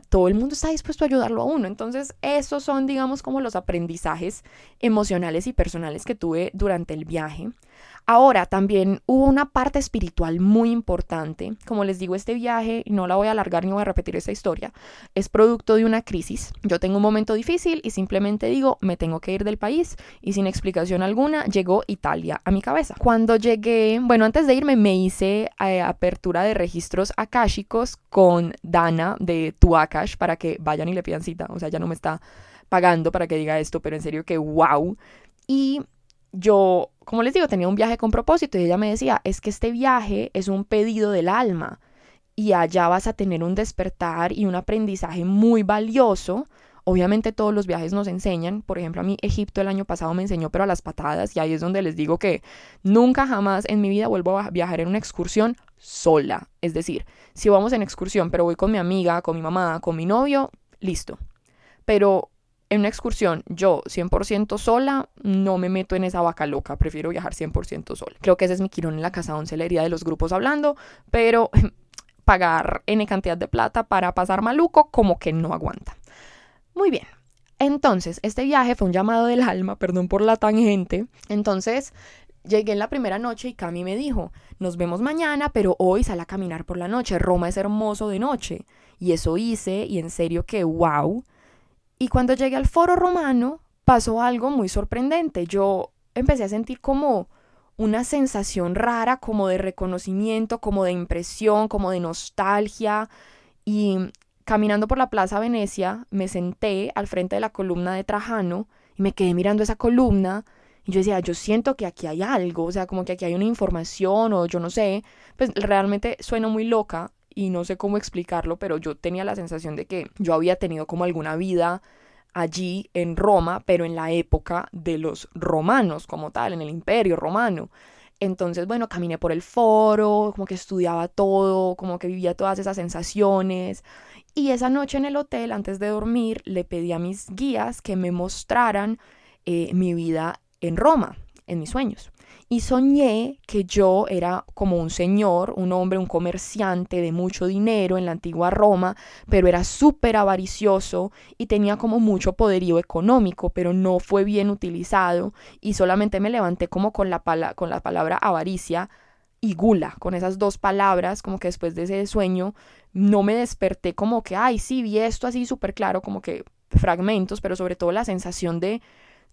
[0.09, 1.66] todo el mundo está dispuesto a ayudarlo a uno.
[1.66, 4.44] Entonces, esos son, digamos, como los aprendizajes
[4.81, 7.51] emocionales y personales que tuve durante el viaje.
[8.11, 11.53] Ahora, también hubo una parte espiritual muy importante.
[11.66, 14.33] Como les digo, este viaje, no la voy a alargar ni voy a repetir esta
[14.33, 14.73] historia,
[15.14, 16.55] es producto de una crisis.
[16.62, 20.33] Yo tengo un momento difícil y simplemente digo, me tengo que ir del país y
[20.33, 22.94] sin explicación alguna llegó Italia a mi cabeza.
[22.99, 29.16] Cuando llegué, bueno, antes de irme me hice eh, apertura de registros akáshicos con Dana
[29.21, 31.47] de Tuakash para que vayan y le pidan cita.
[31.51, 32.23] O sea, ya no me está
[32.71, 34.97] pagando para que diga esto, pero en serio que wow.
[35.47, 35.83] Y
[36.33, 39.51] yo, como les digo, tenía un viaje con propósito y ella me decía, es que
[39.51, 41.81] este viaje es un pedido del alma
[42.37, 46.47] y allá vas a tener un despertar y un aprendizaje muy valioso.
[46.85, 50.23] Obviamente todos los viajes nos enseñan, por ejemplo a mí Egipto el año pasado me
[50.23, 52.43] enseñó pero a las patadas y ahí es donde les digo que
[52.83, 56.49] nunca jamás en mi vida vuelvo a viajar en una excursión sola.
[56.61, 59.97] Es decir, si vamos en excursión pero voy con mi amiga, con mi mamá, con
[59.97, 61.19] mi novio, listo.
[61.85, 62.31] Pero
[62.70, 67.35] en una excursión, yo 100% sola, no me meto en esa vaca loca, prefiero viajar
[67.35, 68.16] 100% sola.
[68.20, 70.76] Creo que ese es mi quirón en la casa de oncelería de los grupos hablando,
[71.11, 71.50] pero
[72.24, 75.96] pagar N cantidad de plata para pasar maluco, como que no aguanta.
[76.74, 77.07] Muy bien.
[77.59, 81.07] Entonces, este viaje fue un llamado del alma, perdón por la tangente.
[81.28, 81.92] Entonces,
[82.44, 86.20] llegué en la primera noche y Cami me dijo, nos vemos mañana, pero hoy sal
[86.20, 87.18] a caminar por la noche.
[87.18, 88.66] Roma es hermoso de noche.
[89.00, 91.24] Y eso hice, y en serio que wow
[91.99, 95.47] y cuando llegué al foro romano, pasó algo muy sorprendente.
[95.47, 97.29] Yo empecé a sentir como
[97.77, 103.09] una sensación rara, como de reconocimiento, como de impresión, como de nostalgia.
[103.65, 103.99] Y
[104.45, 109.03] caminando por la Plaza Venecia, me senté al frente de la columna de Trajano y
[109.03, 110.45] me quedé mirando esa columna.
[110.85, 113.35] Y yo decía, yo siento que aquí hay algo, o sea, como que aquí hay
[113.35, 115.05] una información o yo no sé,
[115.37, 119.77] pues realmente sueno muy loca y no sé cómo explicarlo, pero yo tenía la sensación
[119.77, 121.83] de que yo había tenido como alguna vida
[122.35, 127.17] allí en Roma, pero en la época de los romanos como tal, en el imperio
[127.17, 127.71] romano.
[128.21, 132.77] Entonces, bueno, caminé por el foro, como que estudiaba todo, como que vivía todas esas
[132.77, 133.85] sensaciones.
[134.35, 137.97] Y esa noche en el hotel, antes de dormir, le pedí a mis guías que
[137.97, 138.99] me mostraran
[139.47, 141.17] eh, mi vida en Roma,
[141.49, 142.13] en mis sueños.
[142.51, 147.99] Y soñé que yo era como un señor, un hombre, un comerciante de mucho dinero
[147.99, 148.97] en la antigua Roma,
[149.29, 155.35] pero era súper avaricioso y tenía como mucho poderío económico, pero no fue bien utilizado
[155.61, 157.23] y solamente me levanté como con la,
[157.55, 158.89] con la palabra avaricia
[159.41, 162.55] y gula, con esas dos palabras, como que después de ese sueño
[162.93, 167.41] no me desperté como que, ay, sí, vi esto así súper claro, como que fragmentos,
[167.41, 168.81] pero sobre todo la sensación de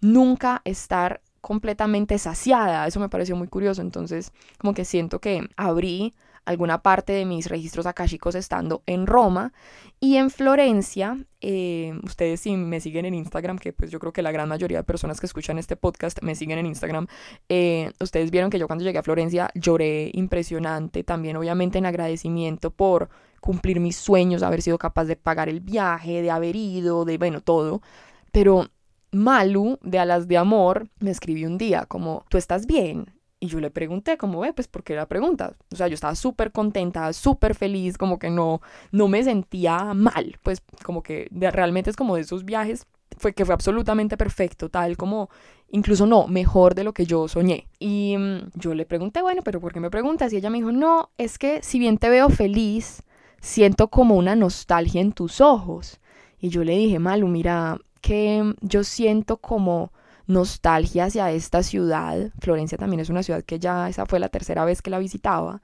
[0.02, 2.88] nunca estar completamente saciada.
[2.88, 3.84] Eso me pareció muy curioso.
[3.84, 9.54] Entonces, como que siento que abrí alguna parte de mis registros akashicos estando en Roma
[10.00, 11.24] y en Florencia.
[11.42, 14.80] Eh, ustedes si me siguen en Instagram, que pues yo creo que la gran mayoría
[14.80, 17.06] de personas que escuchan este podcast me siguen en Instagram,
[17.48, 22.72] eh, ustedes vieron que yo cuando llegué a Florencia lloré impresionante, también obviamente en agradecimiento
[22.72, 27.20] por cumplir mis sueños, haber sido capaz de pagar el viaje, de haber ido, de
[27.20, 27.84] bueno, todo.
[28.32, 28.68] Pero
[29.16, 33.14] Malu de Alas de Amor me escribió un día como, ¿tú estás bien?
[33.40, 35.56] Y yo le pregunté, como ve, pues, ¿por qué la pregunta?
[35.72, 40.38] O sea, yo estaba súper contenta, súper feliz, como que no, no me sentía mal,
[40.44, 44.98] pues, como que realmente es como de esos viajes, fue que fue absolutamente perfecto, tal
[44.98, 45.30] como,
[45.70, 47.68] incluso no, mejor de lo que yo soñé.
[47.80, 50.34] Y mm, yo le pregunté, bueno, pero ¿por qué me preguntas?
[50.34, 53.04] Y ella me dijo, no, es que si bien te veo feliz,
[53.42, 56.00] siento como una nostalgia en tus ojos.
[56.40, 59.92] Y yo le dije, Malu, mira, que yo siento como
[60.28, 62.32] nostalgia hacia esta ciudad.
[62.40, 65.64] Florencia también es una ciudad que ya esa fue la tercera vez que la visitaba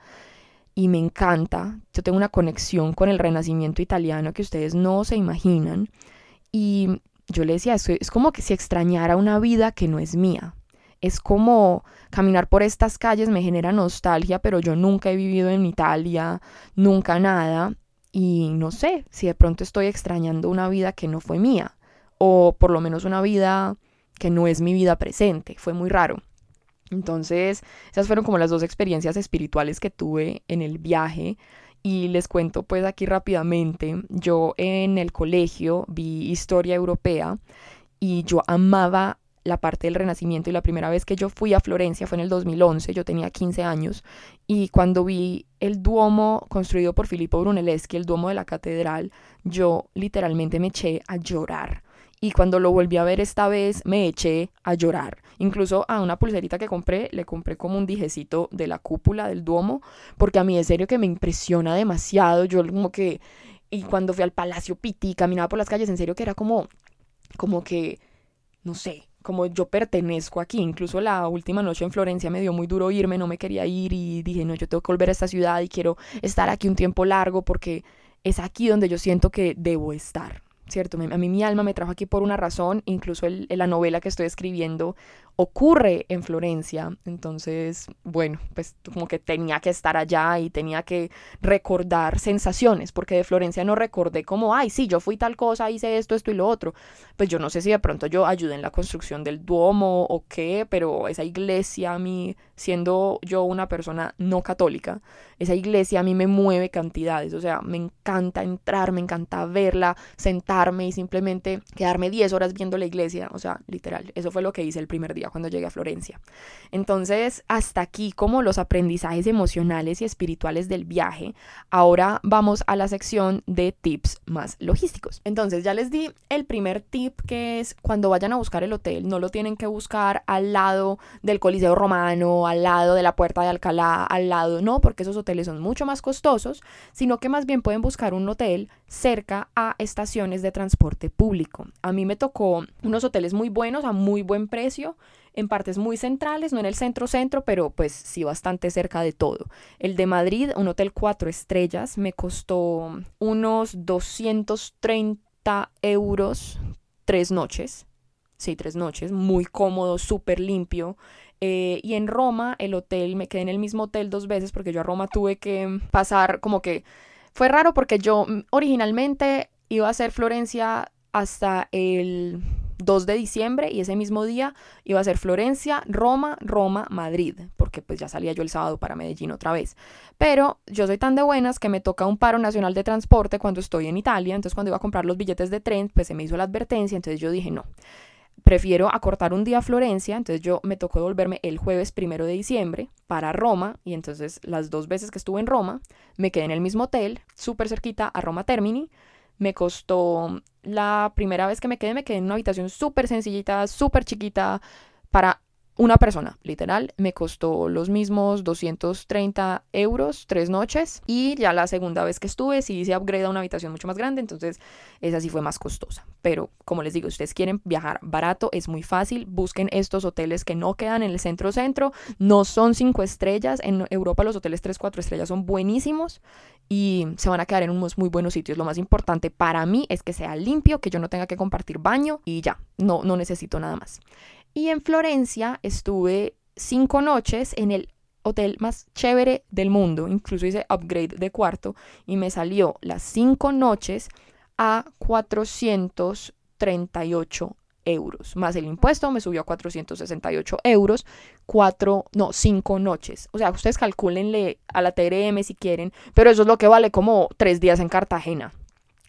[0.73, 1.79] y me encanta.
[1.93, 5.89] Yo tengo una conexión con el renacimiento italiano que ustedes no se imaginan
[6.51, 10.55] y yo le decía, es como que si extrañara una vida que no es mía.
[10.99, 15.63] Es como caminar por estas calles me genera nostalgia, pero yo nunca he vivido en
[15.67, 16.41] Italia,
[16.73, 17.75] nunca nada.
[18.11, 21.75] Y no sé si de pronto estoy extrañando una vida que no fue mía
[22.23, 23.77] o por lo menos una vida
[24.19, 25.55] que no es mi vida presente.
[25.57, 26.21] Fue muy raro.
[26.91, 31.39] Entonces, esas fueron como las dos experiencias espirituales que tuve en el viaje.
[31.81, 37.39] Y les cuento pues aquí rápidamente, yo en el colegio vi historia europea
[37.99, 41.59] y yo amaba la parte del Renacimiento y la primera vez que yo fui a
[41.59, 44.03] Florencia fue en el 2011, yo tenía 15 años
[44.45, 49.11] y cuando vi el Duomo construido por Filippo Brunelleschi, el Duomo de la Catedral,
[49.43, 51.81] yo literalmente me eché a llorar
[52.23, 55.17] y cuando lo volví a ver esta vez me eché a llorar.
[55.39, 59.43] Incluso a una pulserita que compré, le compré como un dijecito de la cúpula del
[59.43, 59.81] Duomo,
[60.17, 62.45] porque a mí es serio que me impresiona demasiado.
[62.45, 63.19] Yo como que,
[63.71, 66.67] y cuando fui al Palacio Pitti, caminaba por las calles, en serio que era como,
[67.37, 67.99] como que,
[68.63, 70.59] no sé, como yo pertenezco aquí.
[70.59, 73.93] Incluso la última noche en Florencia me dio muy duro irme, no me quería ir
[73.93, 76.75] y dije, no, yo tengo que volver a esta ciudad y quiero estar aquí un
[76.75, 77.83] tiempo largo porque
[78.23, 80.43] es aquí donde yo siento que debo estar.
[80.71, 80.97] ¿Cierto?
[80.99, 84.25] A mí mi alma me trajo aquí por una razón, incluso la novela que estoy
[84.25, 84.95] escribiendo
[85.41, 91.09] ocurre en Florencia, entonces, bueno, pues como que tenía que estar allá y tenía que
[91.41, 95.97] recordar sensaciones, porque de Florencia no recordé como, ay, sí, yo fui tal cosa, hice
[95.97, 96.73] esto, esto y lo otro,
[97.17, 100.23] pues yo no sé si de pronto yo ayudé en la construcción del Duomo o
[100.27, 105.01] qué, pero esa iglesia a mí, siendo yo una persona no católica,
[105.39, 109.97] esa iglesia a mí me mueve cantidades, o sea, me encanta entrar, me encanta verla,
[110.17, 114.53] sentarme y simplemente quedarme 10 horas viendo la iglesia, o sea, literal, eso fue lo
[114.53, 116.19] que hice el primer día cuando llegué a Florencia.
[116.71, 121.33] Entonces, hasta aquí como los aprendizajes emocionales y espirituales del viaje.
[121.69, 125.21] Ahora vamos a la sección de tips más logísticos.
[125.23, 129.07] Entonces, ya les di el primer tip que es cuando vayan a buscar el hotel,
[129.07, 133.41] no lo tienen que buscar al lado del Coliseo Romano, al lado de la Puerta
[133.41, 137.45] de Alcalá, al lado, no, porque esos hoteles son mucho más costosos, sino que más
[137.45, 141.67] bien pueden buscar un hotel cerca a estaciones de transporte público.
[141.81, 144.95] A mí me tocó unos hoteles muy buenos a muy buen precio
[145.33, 149.45] en partes muy centrales, no en el centro-centro, pero pues sí bastante cerca de todo.
[149.79, 156.59] El de Madrid, un hotel cuatro estrellas, me costó unos 230 euros
[157.05, 157.85] tres noches.
[158.37, 160.97] Sí, tres noches, muy cómodo, súper limpio.
[161.41, 164.71] Eh, y en Roma, el hotel, me quedé en el mismo hotel dos veces porque
[164.71, 166.83] yo a Roma tuve que pasar como que...
[167.33, 172.41] Fue raro porque yo mm, originalmente iba a hacer Florencia hasta el
[172.83, 177.81] 2 de diciembre y ese mismo día iba a ser Florencia, Roma, Roma, Madrid, porque
[177.81, 179.75] pues ya salía yo el sábado para Medellín otra vez.
[180.17, 183.59] Pero yo soy tan de buenas que me toca un paro nacional de transporte cuando
[183.59, 186.23] estoy en Italia, entonces cuando iba a comprar los billetes de tren, pues se me
[186.23, 187.65] hizo la advertencia, entonces yo dije no
[188.43, 192.33] prefiero acortar un día a Florencia, entonces yo me tocó devolverme el jueves primero de
[192.33, 195.81] diciembre para Roma y entonces las dos veces que estuve en Roma
[196.17, 198.89] me quedé en el mismo hotel, súper cerquita a Roma Termini.
[199.41, 203.65] Me costó la primera vez que me quedé, me quedé en una habitación súper sencillita,
[203.65, 204.61] súper chiquita
[205.09, 205.40] para
[205.77, 212.03] una persona, literal, me costó los mismos 230 euros tres noches y ya la segunda
[212.03, 214.59] vez que estuve sí hice upgrade a una habitación mucho más grande, entonces
[214.99, 216.05] esa sí fue más costosa.
[216.21, 220.43] Pero como les digo, si ustedes quieren viajar barato, es muy fácil, busquen estos hoteles
[220.43, 224.77] que no quedan en el centro-centro, no son cinco estrellas, en Europa los hoteles 3,
[224.77, 226.21] 4 estrellas son buenísimos
[226.67, 228.57] y se van a quedar en unos muy buenos sitios.
[228.57, 231.79] Lo más importante para mí es que sea limpio, que yo no tenga que compartir
[231.79, 233.99] baño y ya, no, no necesito nada más.
[234.53, 237.89] Y en Florencia estuve cinco noches en el
[238.23, 243.51] hotel más chévere del mundo, incluso hice upgrade de cuarto y me salió las cinco
[243.51, 244.09] noches
[244.57, 251.03] a 438 euros, más el impuesto me subió a 468 euros,
[251.47, 253.27] cuatro, no, cinco noches.
[253.31, 256.91] O sea, ustedes calculenle a la TRM si quieren, pero eso es lo que vale
[256.91, 258.53] como tres días en Cartagena.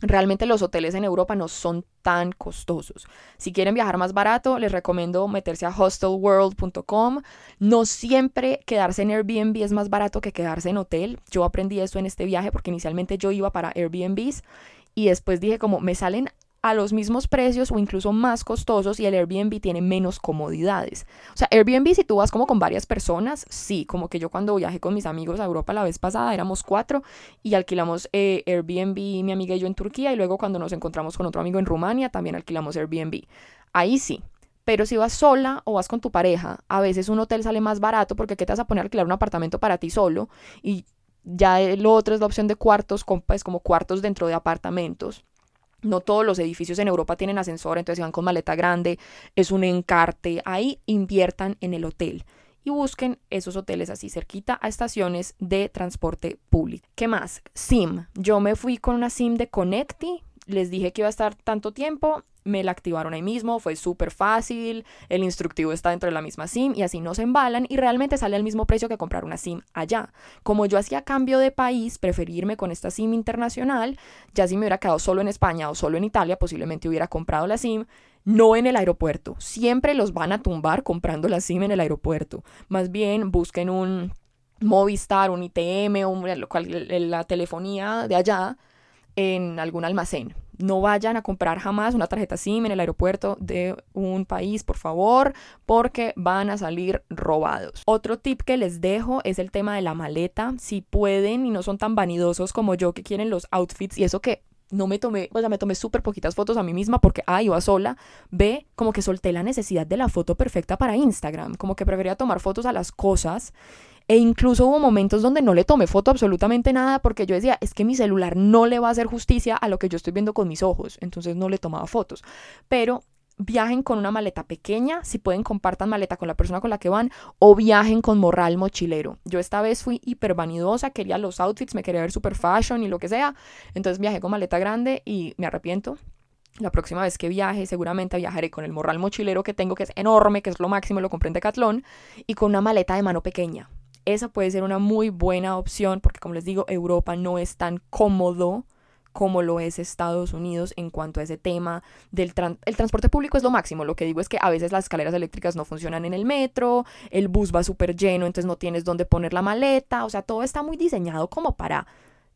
[0.03, 3.07] Realmente los hoteles en Europa no son tan costosos.
[3.39, 7.23] Si quieren viajar más barato, les recomiendo meterse a hostelworld.com.
[7.61, 11.21] No siempre quedarse en Airbnb es más barato que quedarse en hotel.
[11.31, 14.43] Yo aprendí eso en este viaje porque inicialmente yo iba para Airbnbs
[14.95, 16.29] y después dije como me salen
[16.63, 21.07] a los mismos precios o incluso más costosos y el Airbnb tiene menos comodidades.
[21.35, 24.55] O sea, Airbnb si tú vas como con varias personas, sí, como que yo cuando
[24.55, 27.03] viajé con mis amigos a Europa la vez pasada éramos cuatro
[27.43, 28.95] y alquilamos eh, Airbnb
[29.25, 31.67] mi amiga y yo en Turquía y luego cuando nos encontramos con otro amigo en
[31.67, 33.25] Rumania también alquilamos Airbnb.
[33.73, 34.23] Ahí sí,
[34.65, 37.81] pero si vas sola o vas con tu pareja, a veces un hotel sale más
[37.81, 40.29] barato porque ¿qué te vas a poner a alquilar un apartamento para ti solo?
[40.63, 40.85] Y
[41.25, 45.25] ya lo otro es la opción de cuartos, pues como cuartos dentro de apartamentos.
[45.83, 48.99] No todos los edificios en Europa tienen ascensor, entonces si van con maleta grande,
[49.37, 50.43] es un encarte.
[50.45, 52.25] Ahí inviertan en el hotel
[52.65, 56.89] y busquen esos hoteles así cerquita a estaciones de transporte público.
[56.95, 57.43] ¿Qué más?
[57.55, 58.07] SIM.
[58.15, 60.23] Yo me fui con una SIM de Connecti.
[60.47, 64.11] Les dije que iba a estar tanto tiempo me la activaron ahí mismo, fue súper
[64.11, 67.77] fácil, el instructivo está dentro de la misma SIM y así no se embalan y
[67.77, 70.13] realmente sale al mismo precio que comprar una SIM allá.
[70.43, 73.99] Como yo hacía cambio de país, preferirme con esta SIM internacional,
[74.35, 77.47] ya si me hubiera quedado solo en España o solo en Italia, posiblemente hubiera comprado
[77.47, 77.87] la SIM,
[78.25, 79.37] no en el aeropuerto.
[79.39, 82.45] Siempre los van a tumbar comprando la SIM en el aeropuerto.
[82.69, 84.13] Más bien busquen un
[84.61, 88.57] Movistar, un ITM, o la telefonía de allá
[89.17, 93.77] en algún almacén no vayan a comprar jamás una tarjeta SIM en el aeropuerto de
[93.93, 95.35] un país, por favor,
[95.67, 97.83] porque van a salir robados.
[97.87, 100.55] Otro tip que les dejo es el tema de la maleta.
[100.59, 104.21] Si pueden y no son tan vanidosos como yo que quieren los outfits y eso
[104.21, 107.23] que no me tomé, o sea, me tomé súper poquitas fotos a mí misma porque
[107.27, 107.99] A, iba sola,
[108.31, 112.17] B, como que solté la necesidad de la foto perfecta para Instagram, como que prefería
[112.17, 113.53] tomar fotos a las cosas
[114.09, 117.75] e incluso hubo momentos donde no le tomé foto absolutamente nada porque yo decía, es
[117.75, 120.35] que mi celular no le va a hacer justicia a lo que yo estoy viendo
[120.35, 122.23] con mis ojos, entonces no le tomaba fotos.
[122.69, 123.03] Pero
[123.39, 126.89] viajen con una maleta pequeña, si pueden compartan maleta con la persona con la que
[126.89, 129.19] van o viajen con morral mochilero.
[129.25, 132.89] Yo esta vez fui hiper vanidosa, quería los outfits, me quería ver super fashion y
[132.89, 133.35] lo que sea,
[133.75, 135.99] entonces viajé con maleta grande y me arrepiento.
[136.59, 139.93] La próxima vez que viaje, seguramente viajaré con el morral mochilero que tengo, que es
[139.97, 141.83] enorme, que es lo máximo, lo compré en Decathlon,
[142.27, 143.71] y con una maleta de mano pequeña
[144.05, 147.81] esa puede ser una muy buena opción porque como les digo, Europa no es tan
[147.91, 148.65] cómodo
[149.13, 152.33] como lo es Estados Unidos en cuanto a ese tema del
[152.65, 153.85] el transporte público es lo máximo.
[153.85, 156.85] Lo que digo es que a veces las escaleras eléctricas no funcionan en el metro,
[157.11, 160.43] el bus va súper lleno, entonces no tienes dónde poner la maleta, o sea, todo
[160.43, 161.87] está muy diseñado como para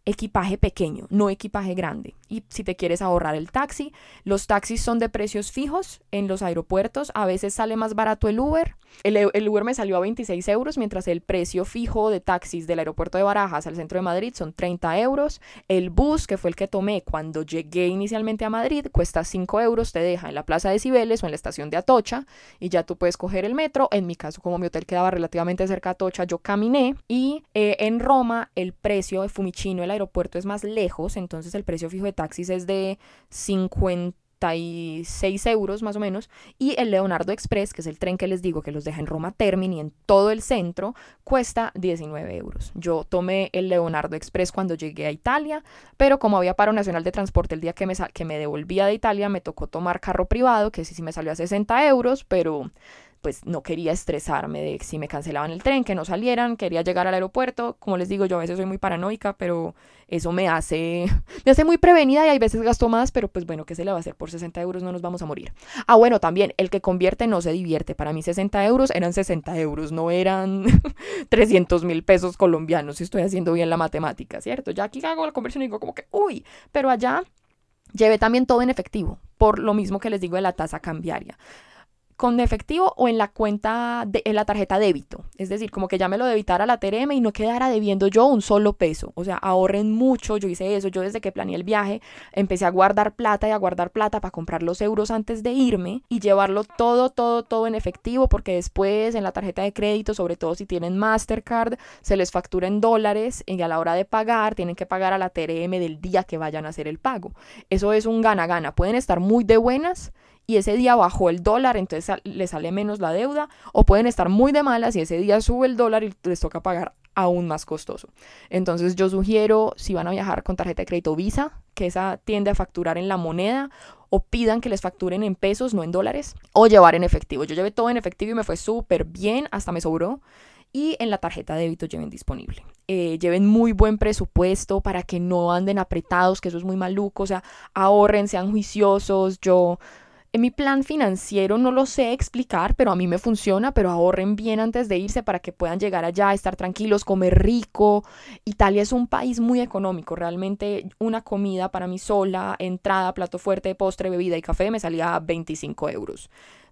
[0.05, 2.14] equipaje pequeño, no equipaje grande.
[2.28, 3.92] Y si te quieres ahorrar el taxi,
[4.24, 7.12] los taxis son de precios fijos en los aeropuertos.
[7.14, 8.76] A veces sale más barato el Uber.
[9.02, 13.18] El, Uber me salió a 26 euros, mientras el precio fijo de taxis del aeropuerto
[13.18, 15.40] de Barajas al centro de Madrid son 30 euros.
[15.68, 19.92] El bus, que fue el que tomé cuando llegué inicialmente a Madrid, cuesta 5 euros.
[19.92, 22.26] Te deja en la plaza de Cibeles o en la estación de Atocha
[22.58, 23.88] y ya tú puedes coger el metro.
[23.92, 26.96] En mi caso, como mi hotel quedaba relativamente cerca de Atocha, yo caminé.
[27.06, 31.64] Y eh, en Roma, el precio de Fumicino, el aeropuerto es más lejos, entonces el
[31.64, 32.98] precio fijo de taxis es de
[33.31, 38.26] 50 36 euros más o menos, y el Leonardo Express, que es el tren que
[38.26, 42.72] les digo que los deja en Roma Termini, en todo el centro, cuesta 19 euros.
[42.74, 45.64] Yo tomé el Leonardo Express cuando llegué a Italia,
[45.96, 48.94] pero como había paro nacional de transporte el día que me, que me devolvía de
[48.94, 52.71] Italia, me tocó tomar carro privado, que sí, sí me salió a 60 euros, pero
[53.27, 57.08] pues no quería estresarme de si me cancelaban el tren, que no salieran, quería llegar
[57.08, 57.74] al aeropuerto.
[57.81, 59.74] Como les digo, yo a veces soy muy paranoica, pero
[60.06, 61.06] eso me hace,
[61.44, 63.90] me hace muy prevenida y hay veces gasto más, pero pues bueno, ¿qué se le
[63.90, 64.14] va a hacer?
[64.14, 65.52] Por 60 euros no nos vamos a morir.
[65.88, 67.96] Ah, bueno, también, el que convierte no se divierte.
[67.96, 70.64] Para mí 60 euros eran 60 euros, no eran
[71.29, 74.70] 300 mil pesos colombianos, si estoy haciendo bien la matemática, ¿cierto?
[74.70, 77.24] Ya aquí hago la conversión y digo como que, uy, pero allá
[77.92, 81.37] llevé también todo en efectivo, por lo mismo que les digo de la tasa cambiaria
[82.17, 85.25] con efectivo o en la cuenta de en la tarjeta débito.
[85.37, 88.27] Es decir, como que ya me lo debitara la TRM y no quedara debiendo yo
[88.27, 89.12] un solo peso.
[89.14, 90.38] O sea, ahorren mucho.
[90.38, 90.88] Yo hice eso.
[90.88, 92.00] Yo desde que planeé el viaje
[92.33, 96.02] empecé a guardar plata y a guardar plata para comprar los euros antes de irme
[96.08, 100.37] y llevarlo todo, todo, todo en efectivo porque después en la tarjeta de crédito, sobre
[100.37, 104.54] todo si tienen Mastercard, se les factura en dólares y a la hora de pagar
[104.54, 107.33] tienen que pagar a la TRM del día que vayan a hacer el pago.
[107.69, 108.75] Eso es un gana-gana.
[108.75, 110.12] Pueden estar muy de buenas
[110.47, 114.29] y ese día bajó el dólar, entonces le sale menos la deuda, o pueden estar
[114.29, 117.65] muy de malas y ese día sube el dólar y les toca pagar aún más
[117.65, 118.09] costoso.
[118.51, 122.51] Entonces yo sugiero, si van a viajar con tarjeta de crédito Visa, que esa tiende
[122.51, 123.71] a facturar en la moneda,
[124.09, 127.44] o pidan que les facturen en pesos, no en dólares, o llevar en efectivo.
[127.44, 130.21] Yo llevé todo en efectivo y me fue súper bien, hasta me sobró.
[130.73, 132.63] Y en la tarjeta de débito lleven disponible.
[132.87, 137.23] Eh, lleven muy buen presupuesto para que no anden apretados, que eso es muy maluco.
[137.23, 137.42] O sea,
[137.73, 139.40] ahorren, sean juiciosos.
[139.40, 139.79] Yo
[140.37, 144.37] en mi plan financiero no lo sé explicar, pero a mí me funciona, pero ahorren
[144.37, 148.04] bien antes de irse para que puedan llegar allá, estar tranquilos, comer rico.
[148.44, 153.74] Italia es un país muy económico, realmente una comida para mí sola, entrada, plato fuerte,
[153.74, 156.28] postre, bebida y café me salía 25 euros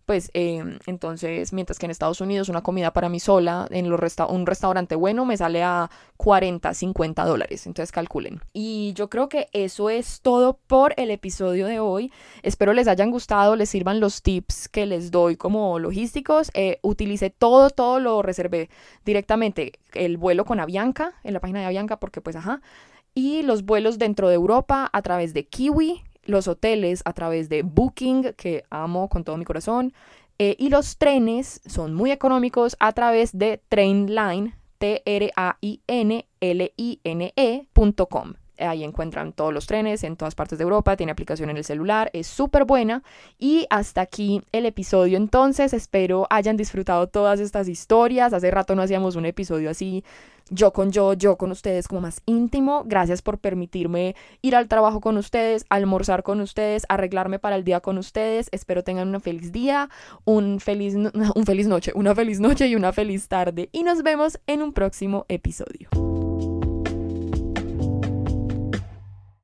[0.06, 4.46] pues em, entonces, mientras que en Estados Unidos una comida para mí sola en un
[4.46, 8.40] restaurante bueno me sale a 40, 50 dólares, entonces calculen.
[8.52, 12.12] Y yo creo que eso es todo por el episodio de hoy.
[12.42, 16.50] Espero les hayan gustado, les sirvan los tips que les doy como logísticos.
[16.54, 18.68] Eh, utilicé todo, todo lo reservé
[19.04, 22.60] directamente, el vuelo con Avianca, en la página de Avianca, porque pues ajá.
[23.14, 27.62] Y los vuelos dentro de Europa a través de Kiwi, los hoteles a través de
[27.62, 29.92] Booking, que amo con todo mi corazón,
[30.38, 35.14] eh, y los trenes son muy económicos a través de Trainline, T-R-A-I-N-L-I-N-E.com.
[38.58, 42.10] Ahí encuentran todos los trenes en todas partes de Europa, tiene aplicación en el celular,
[42.12, 43.02] es súper buena.
[43.38, 48.32] Y hasta aquí el episodio entonces, espero hayan disfrutado todas estas historias.
[48.32, 50.04] Hace rato no hacíamos un episodio así
[50.50, 52.84] yo con yo, yo con ustedes como más íntimo.
[52.86, 57.80] Gracias por permitirme ir al trabajo con ustedes, almorzar con ustedes, arreglarme para el día
[57.80, 58.48] con ustedes.
[58.52, 59.88] Espero tengan un feliz día,
[60.24, 60.94] un feliz,
[61.34, 63.68] un feliz noche, una feliz noche y una feliz tarde.
[63.72, 65.88] Y nos vemos en un próximo episodio.